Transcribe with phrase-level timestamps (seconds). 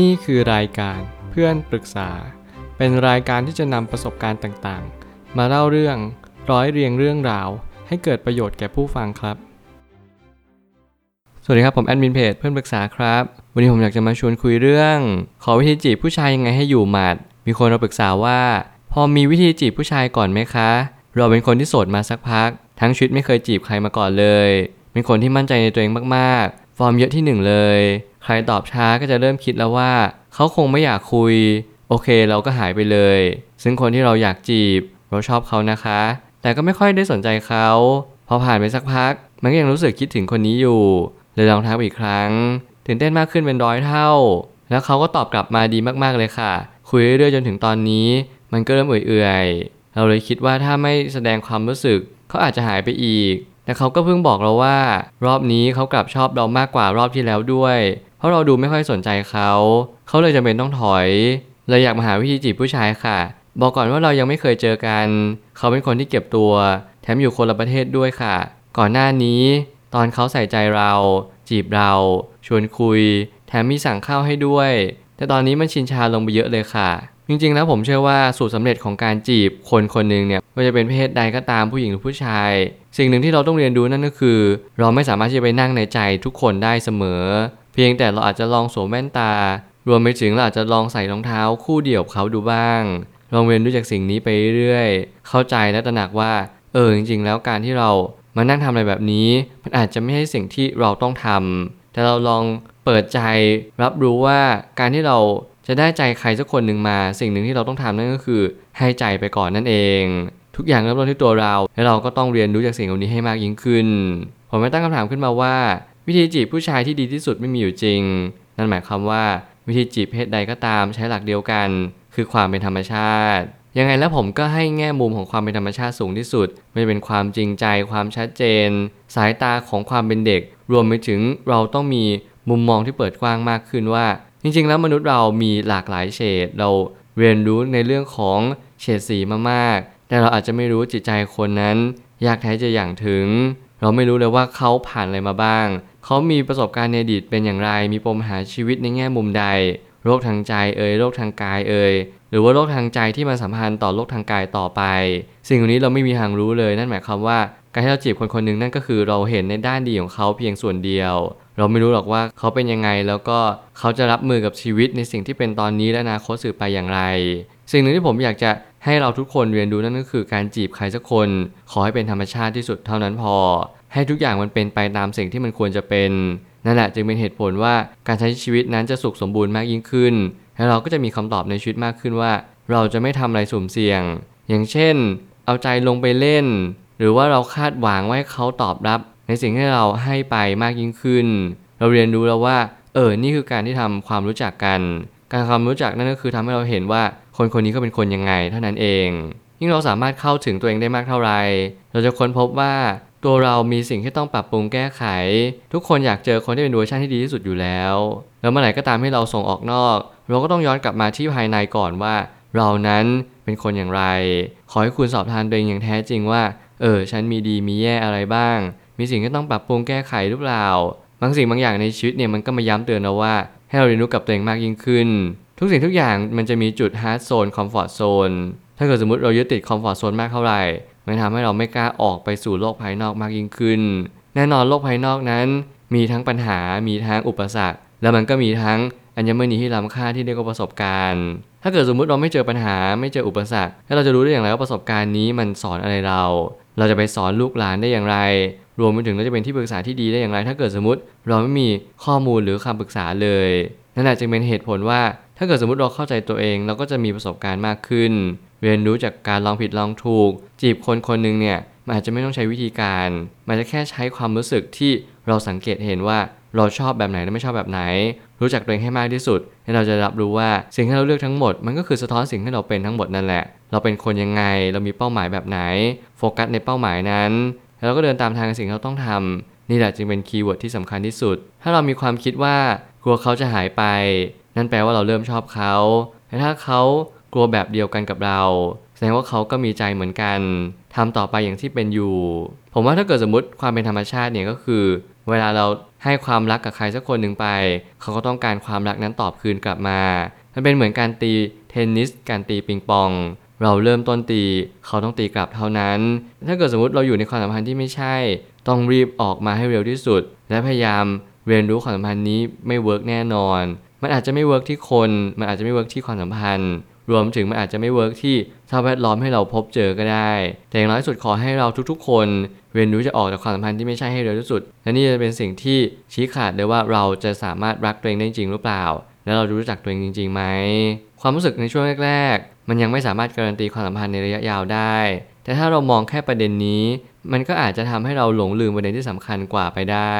[0.00, 0.98] นี่คือรายการ
[1.30, 2.10] เพื่อนปรึกษา
[2.76, 5.96] เป็นรายการที่จะนำประสบการณ์ต่างๆ มาเล่าเรื่อง
[6.50, 7.48] ร้อยเรียงเรื่องราว
[7.88, 9.36] ให้เกิดประโยชน์แก่ผู้ฟังครับ
[11.44, 13.22] สวัสดีครับ ผมแอดมินเพจเพื่อนปรึกษาครับ
[13.54, 14.98] วันนี้ผมอยากจะมาชวนคุยเรื่อง
[15.44, 17.16] ขอวิธีจีบผู้ชายยังไงให้อยู่หมัด
[17.46, 18.40] มีคนมาปรึกษาว่า
[18.92, 20.70] พอมีวิธีจีบผู้ชายก่อนไหมคะ
[21.16, 22.48] เราเป็นคนที่โสดมาสักพัก
[22.80, 24.50] ทั้งชีวิตไม่เคยจีบใครมาก่อนเลย
[24.92, 27.80] เป็นคนที่มั่นใจในตัวเองมากๆ ฟอร์มเยอะที่หนึ่งเลย
[28.22, 29.92] ใครตอบช้าก็จะเริ่มคิดแล้วว่า
[30.34, 31.34] เขาคงไม่อยากคุย
[31.88, 33.20] โอเคเราก็หายไปเลย
[33.62, 36.00] ซึ่งคนที่เราอยากจีบ เราชอบเขานะคะ
[36.42, 37.68] แต่ก็ไม่ค่อยได้สนใจเขา
[38.28, 40.82] พอผ่านไปสักพัก มันก็ยังรู้สึกคิดถึงคนนี้อยู่
[41.34, 42.30] เลยลองทักอีกครั้ง
[42.86, 44.10] ตื่นเต้นมากขึ้นเป็นร้อยเท่า
[44.70, 46.52] แล้วเขาก็ตอบกลับมาดีมากๆเลยค่ะ
[46.90, 48.08] คุยเรื่อยๆจนถึงตอนนี้
[48.52, 54.78] มันก็เริ่มเอื่อยๆ เราเลยคิดว่าถ้าไม่แสดงความรู้สึก เขาอาจจะหายไปอีก แต่เขาก็เพิ่งบอกเราว่า
[55.26, 57.78] รอบนี้เขากลับชอบเรามากกว่ารอบที่แล้วด้วย
[58.22, 59.52] เพราะเราดูไม่ค่อยสนใจเขา
[60.08, 61.08] เขาเลยจำเป็นต้องถอย
[61.68, 63.18] เลยอยากมาหาวิธีจีบผู้ชายค่ะ
[63.60, 65.06] บอกก่อนว่าเรายังไม่เคยเจอกัน
[65.56, 66.52] เขาเป็นคนที่เก็บตัว
[67.02, 68.36] แถมอยู่คนละประเทศด้วยค่ะ
[68.78, 69.42] ก่อนหน้านี้
[69.94, 70.92] ตอนเขาใส่ใจเรา
[71.48, 71.92] จีบเรา
[72.46, 73.00] ชวนคุย
[73.48, 74.72] แถมมีสั่งข้าวให้ด้วย
[75.16, 76.90] แต่ตอนนี้มันชินชาลงไปเยอะเลยค่ะ
[77.28, 82.50] จริงๆแล้วผมเชื่อว่าสูตรสำเร็จของการจีบคนคนหนึ่งเนี่ยไม่ว่าจะเป็นเพศใดก็ตามผู้หญิงหรือผู้ชาย
[82.98, 84.38] สิ่งหนึ่งที่เราต้องเรียนรู้นั่นก็คือ
[84.78, 87.22] เราไม่สามารถที่จะไปนั่งในใจทุกคนได้เสมอ
[87.72, 89.32] เพียงแต่เราอาจจะลองสวมแว่นตา
[89.88, 92.82] รวมไปถึงเราอาจจะลองใส่รองเท้าคู่เดี่ยวกับเขาดูบ้าง
[93.34, 94.28] ลองเรียนรู้จากสิ่งนี้ไป
[94.58, 94.88] เรื่อย
[95.28, 96.32] เข้าใจและตระหนักว่า
[96.74, 97.90] เออจริง ๆ แล้วการที่เรา
[98.36, 99.28] มานั่งทำอะไรแบบนี้
[99.62, 102.44] มันอาจจะไม่ใช่สิ่งที่เราต้องทำแต่เราลอง
[102.84, 103.20] เปิดใจ
[103.82, 104.40] รับรู้ว่า
[104.80, 105.18] การที่เรา
[105.66, 108.42] จะได้ใจใครสักคนหนึ่งมา สิ่งหนึ่งที่เราต้องทำนั่นก็คือ
[108.78, 110.02] ให้ใจไปก่อนนั่นเอง
[110.56, 113.88] ทุกอย่างเริ่มต้นที่ตัวเรา และเราก็ต้องเรียนรู้จากสิ่งเหล่านี้ให้มากยิ่งขึ้น
[114.50, 115.56] ผมไม่ตั้งคำถามขึ้นมาว่า
[116.06, 118.02] วิธีจีบผู้ชายที่ดีที่สุดไม่มีอยู่จริง
[118.56, 119.24] นั่นหมายความว่า
[119.66, 121.68] วิธีจีบเพศใดก็ตามใช้หลักเดียวกัน
[122.14, 123.44] คือความเป็นธรรมชาติ
[123.78, 128.68] ยังไงแล้วผมก็ให้แง่มุมของความเป็นธรรมชาติสูงที่สุด ไม่เป็นความจริงใจความชัดเจน
[129.14, 132.04] สายตาของความเป็นเด็ก รวมไปถึงเราต้องมี
[132.50, 134.06] มุมมองที่เปิดกว้างมากขึ้นว่า
[134.42, 136.70] จริง ๆ แล้วมนุษย์เรามีหลากหลายเฉดเรา
[137.18, 138.38] เรียนรู้ในเรื่องของ
[138.80, 141.76] เฉดสีมามากๆ แต่เราอาจจะไม่รู้จิตใจคนนั้น
[142.26, 143.26] ยากแท้จะอย่างถึง
[143.80, 145.66] เราไม่รู้เลยว่าเขาผ่านอะไรมาบ้าง
[146.04, 149.44] เขามีประสบการณ์ในอดีตเป็นอย่างไร มีปมหาชีวิตในแง่มุมใด
[150.04, 151.94] โรคทางใจเอ่ย โรคทางกายเอ่ย
[152.30, 154.82] หรือว่าโรคทางใจที่มันสัมพันธ์ต่อโรคทางกายต่อไป
[155.48, 157.38] สิ่งเหล่านี้เราไม่มีทางรู้เลย นั่นหมายความว่า
[157.72, 161.14] การที่เราจีบคนคนหนึ่งนั่นก็คือเราเห็นในด้านดีของเขาเพียงส่วนเดียว
[161.58, 163.38] เราไม่รู้หรอกว่าเขาเป็นยังไงแล้วก็
[163.78, 167.00] เขาจะรับมือกับชีวิตในสิ่งที่เป็นตอนนี้และอนาคตสืบไปอย่างไร
[167.72, 168.50] สิ่งหนึ่งที่ผมอยากจะ
[168.84, 171.28] ให้เราทุกคนเรียนรู้นั่นก็คือการจีบใครสักคน
[171.70, 173.34] ขอให้เป็นธรรมชาติที่สุดเท่านั้นพอ
[173.92, 176.10] ให้ทุกอย่างมันเป็นไปตามสิ่งที่มันควรจะเป็น
[176.66, 177.74] นั่นแหละจึงเป็นเหตุผลว่า
[178.06, 180.14] การใช้ชีวิตนั้นจะสุขสมบูรณ์มากยิ่งขึ้น
[180.56, 182.32] และเราก็จะมีคำตอบในชีวิตมากขึ้นว่า
[182.70, 184.02] เราจะไม่ทำอะไรสุ่มเสี่ยง
[184.48, 184.96] อย่างเช่น
[185.46, 186.46] เอาใจลงไปเล่น
[186.98, 191.26] หรือว่าเราคาดหวังว่าให้เขาตอบรับ ในสิ่งที่เราให้ไปมากยิ่งขึ้น
[191.78, 192.58] เราเรียนรู้แล้วว่า
[192.94, 194.80] เออ นี่คือการที่ทำความรู้จักกัน
[195.32, 197.02] การความรู้จักนั่นก็คือทำให้เราเห็นว่า
[197.36, 199.08] คนคนนี้ก็เป็นคนยังไงเท่านั้นเอง
[199.60, 201.40] ยิ่งเราสามารถเข้าถึงตัวเองได้มากเท่าไหร่
[201.92, 202.74] เราจะค้นพบว่า
[203.24, 205.02] ตัวเรามีสิ่งที่ต้องปรับปรุงแก้ไข
[205.72, 207.94] ทุกคนอยากเจอคนที่เป็นเวอร์ชันที่ดีที่สุดอยู่แล้ว
[208.40, 212.14] แล้วเมื่อไหร่ก็ตามที่เราส่งออกนอก เราก็ต้องย้อนกลับมาที่ภายในก่อนว่า
[212.56, 213.04] เรานั้น
[213.44, 214.04] เป็นคนอย่างไร
[214.70, 216.42] ขอให้คุณสอบทานตัวเองอย่างแท้จริงว่า
[216.82, 218.58] เออ ฉันมีดีมีแย่อะไรบ้าง
[218.98, 220.66] มีสิ่งที่ต้องปรับปรุงแก้ไขหรือเปล่า
[221.20, 223.34] บางสิ่งบางอย่างในชีวิตเนี่ยมันก็มาย้ำเตือนเราว่า
[223.68, 225.08] ให้เราเรียนรู้กับตัวเองมากยิ่งขึ้น
[225.58, 228.30] ทุกสิ่งทุกอย่างมันจะมีจุด hard zone comfort zone
[228.78, 230.60] ถ้าเกิดสมมติเรายึดติด comfort zone มากเท่าไหร่
[231.06, 233.80] มันทำให้เราไม่กล้าออกไปสู่โลกภายนอกมากยิ่งขึ้น
[234.34, 235.46] แน่นอนโลกภายนอกนั้น
[235.94, 236.58] มีทั้งปัญหา
[236.88, 238.78] มีทั้งอุปสรรค แล้วมันก็มีทั้ง
[239.16, 241.26] อัญมณีที่ล้ำค่าที่เรียกว่าประสบการณ์
[241.62, 246.22] ถ้าเกิดสมมุติเราไม่เจอปัญหา ไม่เจออุปสรรค แล้วเราจะรู้ได้อย่างไรว่าประสบการณ์นี้มันสอนอะไรเรา
[246.78, 248.16] เราจะไปสอนลูกหลานได้อย่างไร
[248.80, 251.68] รวมไปถึงเราจะเป็นที่ปรึกษาที่ดีได้อย่างไร ถ้าเกิดสมมติเราไม่มี
[252.04, 253.50] ข้อมูลหรือคำปรึกษาเลย
[253.94, 255.00] นั่นแหละจึงเป็นเหตุผลว่า
[255.38, 258.12] ถ้าเกิดสมมติเราเข้าใจตัวเอง เราก็จะมีประสบการณ์มากขึ้น
[258.62, 260.30] เรียนรู้จากการลองผิดลองถูก
[260.60, 263.08] จีบคนคนหนึ่งเนี่ยมันอาจจะไม่ต้องใช้วิธีการ
[263.48, 264.92] มันจะแค่ใช้ความรู้สึกที่
[265.28, 266.18] เราสังเกตเห็นว่า
[266.56, 267.80] เราชอบแบบไหนและไม่ชอบแบบไหน
[268.40, 274.42] รู้จักตัวเองให้มากที่สุดและเราจะรับรู้ว่าสิ่งที่เราเลือกทั้งหมด มันก็คือสะท้อนสิ่งที่เราเป็นทั้งหมดนั่นแหละ เราเป็นคนยังไง
[274.72, 275.60] เรามีเป้าหมายแบบไหน
[276.18, 277.32] โฟกัสในเป้าหมายนั้น
[277.76, 282.56] แล้วเราก็เดินตามทางสิ่งที่เราต้องทำนี่แหละจึงเป็น keyword ที่สำคัญที่สุด ถ้าเรามีความคิดว่า
[283.04, 283.82] กลัวเขาจะหายไป
[284.56, 285.74] นั่นแปลว่าเราเริ่มชอบเขา
[286.28, 286.80] แต่ถ้าเขา
[287.32, 288.40] กลัวแบบเดียวกันกับเรา
[288.94, 290.40] แสดงว่าเขาก็มีใจเหมือนกัน
[290.94, 292.16] ทำต่อไปอย่างที่เป็นอยู่
[292.74, 294.84] ผมว่าถ้าเกิดสมมติความเป็นธรรมชาติเนี่ยก็คือ
[295.30, 295.66] เวลาเรา
[296.04, 297.46] ให้ความรักกับใครสักคนหนึ่งไป
[298.00, 300.00] เขาก็ต้องการความรักนั้นตอบคืนกลับมา
[300.54, 301.32] มันเป็นเหมือนการตี
[301.70, 303.10] เทนนิส การตีปิงปอง
[303.62, 304.42] เราเริ่มต้นตี
[304.86, 305.98] เขาต้องตีกลับเท่านั้น
[306.48, 308.14] ถ้าเกิดสมมติเราอยู่ในความสัมพันธ์ที่ไม่ใช่
[308.68, 311.04] ต้องรีบออกมาให้เร็วที่สุด และพยายาม
[311.48, 313.62] เรียนรู้ความสัมพันธ์นี้ไม่ work แน่นอน
[314.02, 316.72] มันอาจจะไม่ work ที่คน มันอาจจะไม่ work ที่ความสัมพันธ์
[317.10, 318.36] รวมถึงมันอาจจะไม่ work ที่
[318.68, 320.32] สภาพแวดล้อมให้เราพบเจอก็ได้
[320.70, 322.28] แต่อย่างน้อยสุดขอให้เราทุกๆ คน
[322.74, 325.78] เรียนรู้จะออกจากความสัมพันธ์ที่ไม่ใช่ให้เร็วที่สุด และนี่จะเป็นสิ่งที่
[326.12, 328.84] ชี้ขาดเลยว่าเราจะสามารถรักตัวเองได้จริงหรือเปล่า
[329.24, 330.42] และเรารู้จักตัวเองจริงๆไหม
[331.20, 334.98] ความรู้สึกในช่วงแรก ๆ มันยังไม่สามารถการันตีความสัมพันธ์ในระยะยาวได้
[335.44, 336.84] แต่ถ้าเรามองแค่ประเด็นนี้
[337.32, 340.16] มันก็อาจจะทำให้เราหลงลืมประเด็นที่สำคัญกว่าไปได้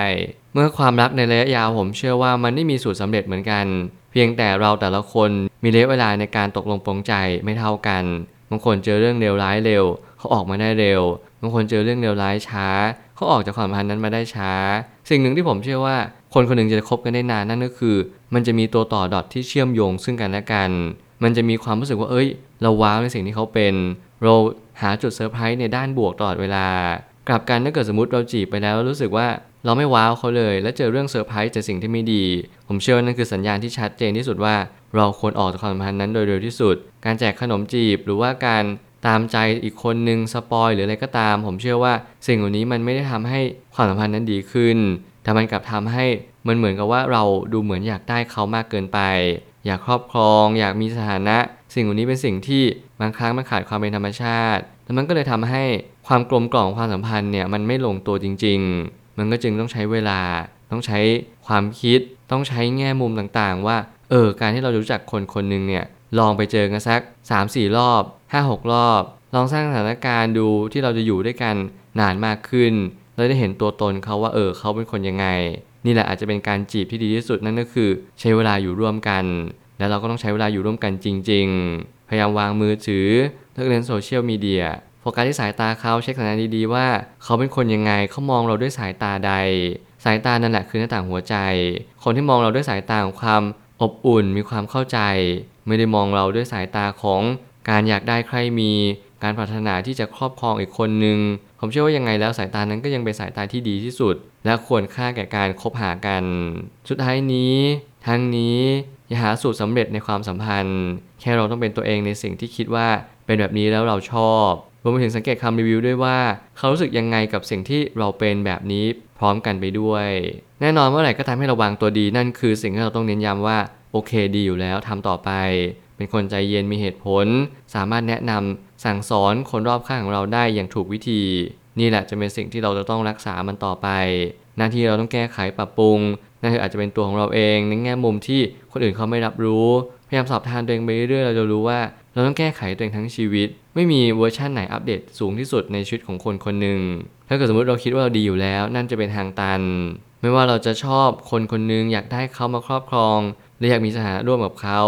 [0.53, 3.65] เมื่อความรักในระยะยาวผมเชื่อว่ามันไม่มีสูตรสำเร็จเหมือนกัน
[4.13, 5.31] เพียงแต่เราแต่ละคน
[5.63, 7.13] มีระยะเวลาในการตกลงปรงใจ
[7.45, 8.05] ไม่เท่ากัน
[8.51, 9.85] บางคนเจอเรื่องเลวร้ายเร็ว
[10.19, 11.03] เขาออกมาได้เร็ว
[11.43, 12.67] บางคนเจอเรื่องเลวร้ายช้า
[13.15, 14.53] เขาออกจากความสัมพันธ์นั้นมาได้ช้า
[15.11, 15.97] สิ่งหนึ่งที่ผมเชื่อว่า
[16.35, 17.97] คนคนหนึ่งจะคบกันได้นานนั่นก็คือ
[18.35, 20.71] มันจะมีตัวต่อดอทที่เชื่อมโยงซึ่งกันและกัน
[21.23, 22.29] มันจะมีความรู้สึกว่าเอ้ย
[22.63, 23.75] เราว้าวในสิ่งที่เขาเป็น
[24.23, 24.35] เรา
[24.81, 26.67] หาจุดเซอร์ไพรส์ในด้านบวกตลอดเวลา
[27.29, 29.27] กลับกันถ้าเกิดสมมติเราจีบไปแล้วรู้สึกว่า
[29.65, 32.25] เราไม่ว้าวเขาเลย และเจอเรื่องเซอร์ไพรส์เจอสิ่งที่ไม่ดี
[32.69, 34.55] ผมเชื่อว่านั่นคือสัญญาณที่ชัดเจนที่สุดว่า
[34.97, 38.65] เราควรออกจากความสัมพันธ์นั้นโดยเร็วที่สุด การแจกขนมจีบหรือว่าการ
[39.07, 41.93] ตามใจอีกคนนึงสปอยหรืออะไรก็ตาม ผมเชื่อว่า
[42.27, 43.41] สิ่งเหล่านี้มันไม่ได้ทำให้
[43.75, 44.79] ความสัมพันธ์นั้นดีขึ้น
[45.23, 46.07] แต่มันกลับทำให้
[46.47, 47.23] มันเหมือนกับว่าเรา
[47.53, 48.99] ดูเหมือนอยากได้เขามากเกินไป
[49.67, 51.37] อยากครอบครอง อยากมีสถานะ
[51.75, 52.63] สิ่งเหล่านี้เป็นสิ่งที่
[53.01, 55.65] บางครั้งมันขาดความเป็นธรรมชาติแล้วมันก็เลยทำให้
[56.09, 58.61] ความกลมกล่อมของความสัมพันธ์เนี่ยมันไม่ลงตัวจริง
[58.91, 60.21] ๆ มันก็จึงต้องใช้เวลา
[60.71, 60.99] ต้องใช้
[61.47, 62.01] ความคิด
[62.31, 63.77] ต้องใช้แง่มุมต่างๆ ว่า
[64.11, 65.85] เออ การที่เรารู้จักคนคนหนึ่งเนี่ย
[66.19, 67.01] ลองไปเจอกันสัก
[67.39, 69.03] 3-4 รอบ 5-6 รอบ
[69.35, 71.57] ลองสร้างสถานการณ์ดูที่เราจะอยู่ด้วยกัน
[72.01, 72.73] นานมากขึ้น
[73.15, 75.27] เราได้เห็นตัวตนเขาว่า เออ เขาเป็นคนยังไง
[75.87, 79.25] นี่แหละอาจจะเป็นการจีบที่ดีที่สุดนั่นก็คือ ใช้เวลาอยู่ร่วมกัน
[79.79, 81.47] แล้วเราก็ต้องใช้เวลาอยู่ร่วมกันจริง
[81.79, 83.09] ๆ พยายามวางมือถือ
[83.53, 84.65] เลิกเล่นโซเชียลมีเดีย
[85.03, 86.87] โฟกัสที่สายตาเขาเช็คสัญญาณดีๆว่า
[87.23, 89.33] เขาเป็นคนยังไงเขามองเราด้วยสายตาใด
[90.05, 91.37] สายตานั่นแหละคือหน้าต่างหัวใจ
[92.03, 93.43] คนที่มองเราด้วยสายตาของความ
[93.83, 94.99] อบอุ่นมีความเข้าใจ
[95.67, 97.21] ไม่ได้มองเราด้วยสายตาของ
[97.69, 98.73] การอยากได้ใครมี
[99.23, 101.19] การปรารถนาที่จะครอบครองอีกคนหนึ่ง
[101.59, 104.15] ผมเชื่อว่ายังไงแล้วสายตานั้นก็ยังเป็นสายตาที่ดีที่สุด
[104.45, 106.25] และควรค่าแก่การคบหากัน
[106.89, 107.57] สุดท้ายนี้
[108.07, 108.59] ทั้งนี้
[109.09, 110.83] อย่าหาสูตรสำเร็จในความสัมพันธ์
[111.21, 112.89] แค่เราต้องเป็นตัวเองในสิ่งที่คิดว่า
[113.27, 114.51] เป็นแบบนี้แล้วเราชอบ
[114.83, 116.19] รวมไปถึงสังเกตคำรีวิวด้วยว่า
[116.57, 118.85] เขารู้สึกยังไงกับสิ่งที่เราเป็นแบบนี้
[119.19, 120.09] พร้อมกันไปด้วย
[120.61, 123.59] แน่นอนเมื่อไหร่ก็ทำให้เราวางตัวดีนั่นคือสิ่งที่เราต้องเน้นย้ำว่า
[123.93, 125.31] โอเคดีอยู่แล้วทำต่อไป
[125.97, 127.27] เป็นคนใจเย็นมีเหตุผล
[127.75, 131.23] สามารถแนะนำสั่งสอนคนรอบข้างของเราได้อย่างถูกวิธี
[131.79, 133.89] นี่แหละจะเป็นสิ่งที่เราจะต้องรักษามันต่อไป
[134.57, 135.99] หน้าที่เราต้องแก้ไขปรับปรุง
[136.41, 138.41] นั่นคืออาจจะเป็นตัวของเราเองในแง่มุมที่
[138.73, 139.69] คนอื่นเขาไม่รับรู้
[140.09, 141.79] พยายามสอบทานตัวเองไปเรื่อยเราจะรู้ว่า
[142.13, 146.81] เราต้องแก้ไขตัวเองทั้งชีวิต ไม่มีเวอร์ชันไหนอัปเดตสูงที่สุดในชีวิตของคนคนหนึ่ง
[147.29, 149.63] ถ้าเกิดสมมติเราคิดว่าเราดีอยู่แล้ว นั่นจะเป็นทางตัน
[150.21, 153.19] ไม่ว่าเราจะชอบคนคนหนึ่งอยากได้เขามาครอบครอง
[153.57, 154.81] หรืออยากมีสถานะร่วมกับเขา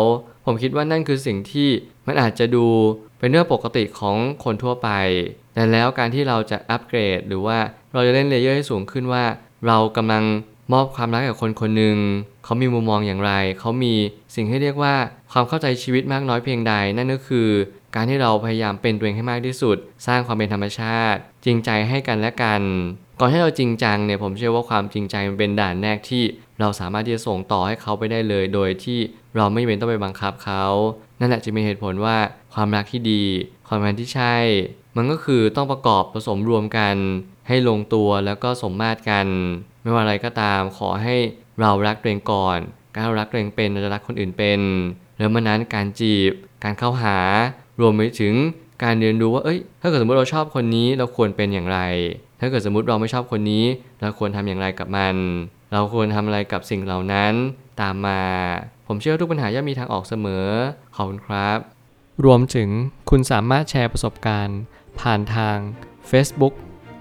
[0.47, 1.69] ผมคิดว่านั่นคือสิ่งที่
[2.07, 2.67] มันอาจจะดู
[3.19, 4.89] เป็นเรื่องปกติของคนทั่วไป
[5.55, 7.59] แต่แล้วการที่เราจะอัปเกรด หรือว่า
[7.93, 9.25] เราจะเล่นเลเยอร์ให้สูงขึ้นว่า
[9.67, 10.25] เรากำลัง
[10.73, 11.97] มอบความรักกับคนคนหนึ่ง
[12.45, 13.95] เขามีมุมมองอย่างไร เขามี
[14.35, 14.95] สิ่งที่เรียกว่า
[15.33, 17.49] ความเข้าใจชีวิตมากน้อยเพียงใด นั่นก็คือ
[17.95, 22.63] การที่เราพยายามเป็นตัวเองให้มากที่สุด สร้างความเป็นธรรมชาติ จริงใจให้กันและกัน
[23.21, 26.23] ก่อนที่เราจริงจังเนี่ยผมเชื่อว่าความจริงใจมันเป็นด่านแรกที่
[26.61, 28.99] เราสามารถที่จะส่งต่อให้เขาไปได้เลย โดยที่
[29.37, 30.65] เราไม่เป็นต้องไปบังคับเขา
[31.21, 32.17] นั่นแหละจะมีเหตุผลว่า
[32.55, 33.23] ความรักที่ดี
[33.69, 34.37] ความรักที่ใช่
[34.97, 36.95] มันก็คือต้องประกอบผสมรวมกัน
[37.49, 39.27] ให้ลงตัวแล้วก็สมมาตรกัน
[39.83, 41.17] ไม่ว่าอะไรก็ตามขอให้
[41.61, 42.59] เรารักตัวเองก่อน
[42.95, 44.61] การรักตัวเองเป็นเราจะรักคนอื่นเป็น
[45.19, 46.33] แล้วเมื่อนั้นการจีบ
[46.65, 47.19] การเข้าหา
[47.81, 48.35] รวมไปถึง
[48.83, 51.79] การเรียนรู้ว่าเอ้ย ถ้าเกิดสมมติเราชอบคนนี้เราควรเป็นอย่างไร
[52.41, 53.65] ถ้าเกิดสมมติเราไม่ชอบคนนี้
[54.01, 55.17] เราควรทำอย่างไรกับมัน
[55.73, 57.33] เราควรทำอะไรกับสิ่งเหล่านั้น
[57.81, 58.23] ตามมา
[58.87, 60.47] ผมเชื่อว่าทุกปัญหาย่อมมีทางออกเสมอ
[60.97, 61.59] ขอบคุณครับ
[62.25, 62.69] รวมถึง
[63.11, 64.59] คุณสามารถแชร์ประสบการณ์
[65.01, 65.57] ผ่านทาง
[66.11, 66.55] Facebook